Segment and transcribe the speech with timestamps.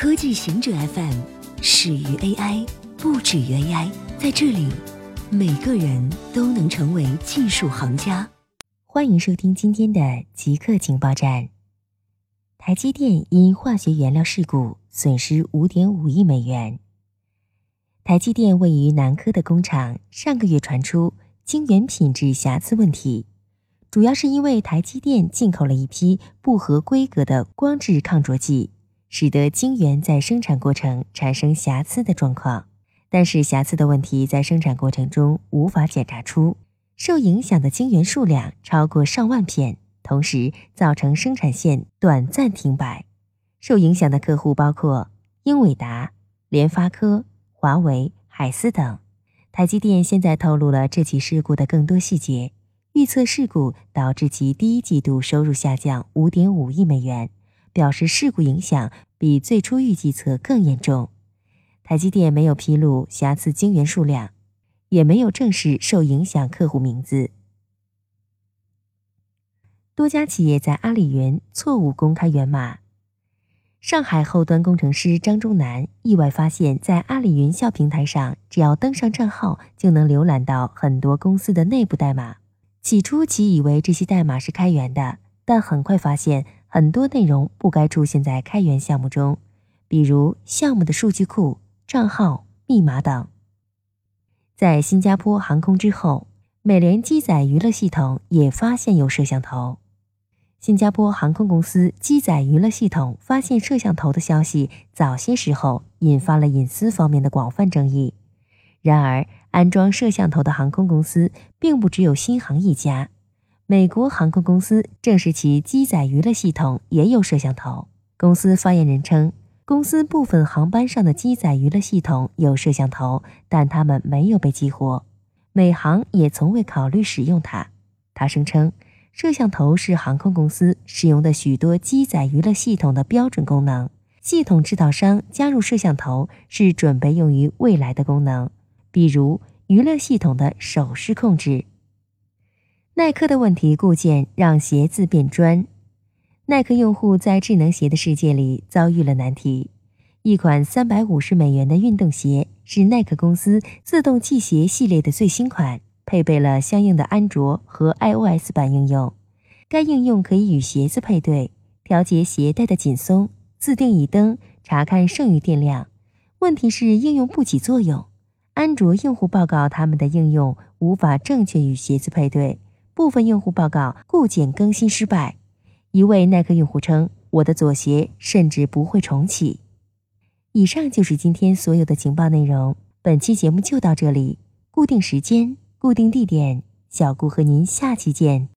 [0.00, 1.12] 科技行者 FM
[1.60, 2.66] 始于 AI，
[2.96, 3.90] 不止于 AI。
[4.18, 4.66] 在这里，
[5.28, 8.26] 每个人都能成为技术行家。
[8.86, 10.00] 欢迎收听今天的
[10.32, 11.50] 极客情报站。
[12.56, 16.78] 台积电因化学原料事故损失五点五亿美元。
[18.02, 21.12] 台积电位于南科的工厂上个月传出
[21.44, 23.26] 晶圆品质瑕疵问题，
[23.90, 28.70] 主要是因为台积电进口了一批不合规格的光致抗灼剂。
[29.10, 32.66] 使得晶圆在生产过程产生瑕疵的状况，
[33.10, 36.56] 但是瑕疵的问题在生产过程中无法检查出，
[36.96, 43.04] 受影响的晶圆数量超过上万片，同时造成生产线短暂停摆。
[43.58, 45.10] 受影响的客户包括
[45.42, 46.12] 英伟达、
[46.48, 48.98] 联发科、华为、海思等。
[49.50, 52.52] 台积电现在透露了这起事故的更多细节，
[52.92, 57.28] 预测事故导致其第一季度收入下降五点五亿美元。
[57.72, 61.10] 表示事故影响比最初预计测更严重。
[61.82, 64.30] 台积电没有披露瑕疵晶圆数量，
[64.90, 67.30] 也没有正式受影响客户名字。
[69.94, 72.78] 多家企业在阿里云错误公开源码。
[73.80, 82.36] 上海后端工程师张忠南意外发现，在阿里云校平台上，只要登上账号，就能浏览到很多公司的内部代码。
[82.82, 86.46] 起初，其以为这些代码是开源的，但很快发现。
[86.72, 89.38] 很多内容不该出现在开源项目中，
[89.88, 93.26] 比如项目的数据库、账号、密码等。
[94.56, 96.28] 在新加坡航空之后，
[96.62, 99.78] 美联机载娱乐系统也发现有摄像头。
[100.60, 108.14] 新加坡航空公司机载娱乐系统发现摄像头的消息，早些时候引发了隐私方面的广泛争议。
[108.80, 113.08] 然而，安装摄像头的航空公司并不只有新航一家。
[113.70, 117.86] 美国航空公司证实，其机载娱乐系统也有摄像头。
[118.18, 119.32] 公司发言人称，
[119.64, 125.04] 公司部分航班上的机载娱乐系统有摄像头，但它们没有被激活。
[125.52, 127.68] 美航也从未考虑使用它。
[128.12, 128.72] 他声称，
[129.12, 133.88] 摄像头是航空公司使用的许多机载娱乐系统的标准功能。
[134.20, 138.50] 系统制造商加入摄像头是准备用于未来的功能，
[138.90, 141.66] 比如娱乐系统的手势控制。
[143.00, 145.66] 耐克的问题固件让鞋子变砖。
[146.44, 149.70] 耐克用户在智能鞋的世界里遭遇了难题。
[150.20, 159.14] 一款三百五十美元的运动鞋是耐克公司自动系鞋系列的最新款，配备了相应的安卓和 iOS 版应用。
[159.70, 161.52] 该应用可以与鞋子配对，
[161.82, 165.86] 调节鞋带的紧松，自定义灯，查看剩余电量。
[166.40, 168.04] 问题是应用不起作用。
[168.52, 172.58] 安卓用户报告他们的应用无法正确与鞋子配对。
[173.00, 175.36] 部分用户报告固件更新失败。
[175.90, 177.08] 一位耐克用户称
[177.40, 179.60] ：“我的左鞋甚至不会重启。”
[180.52, 182.76] 以上就是今天所有的情报内容。
[183.00, 184.36] 本期节目就到这里，
[184.70, 188.48] 固定时间，固定地点，小顾和您下期见。